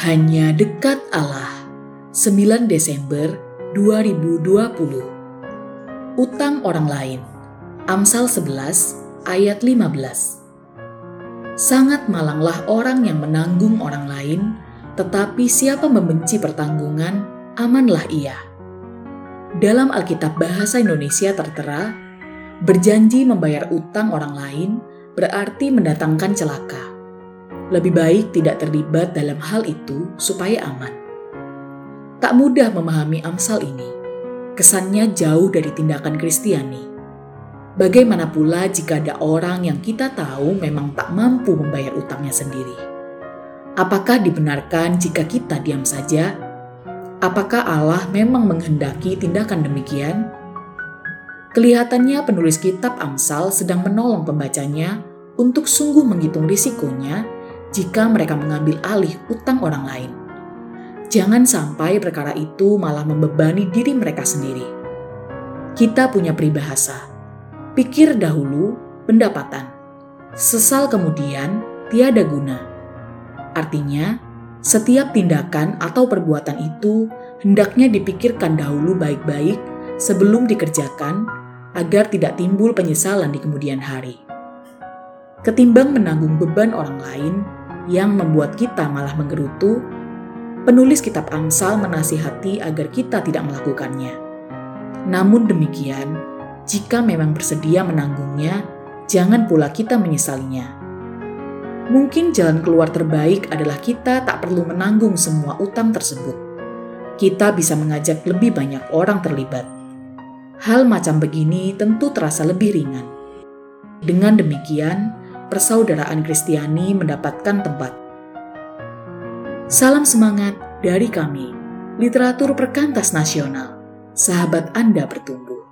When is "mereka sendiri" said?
63.94-64.62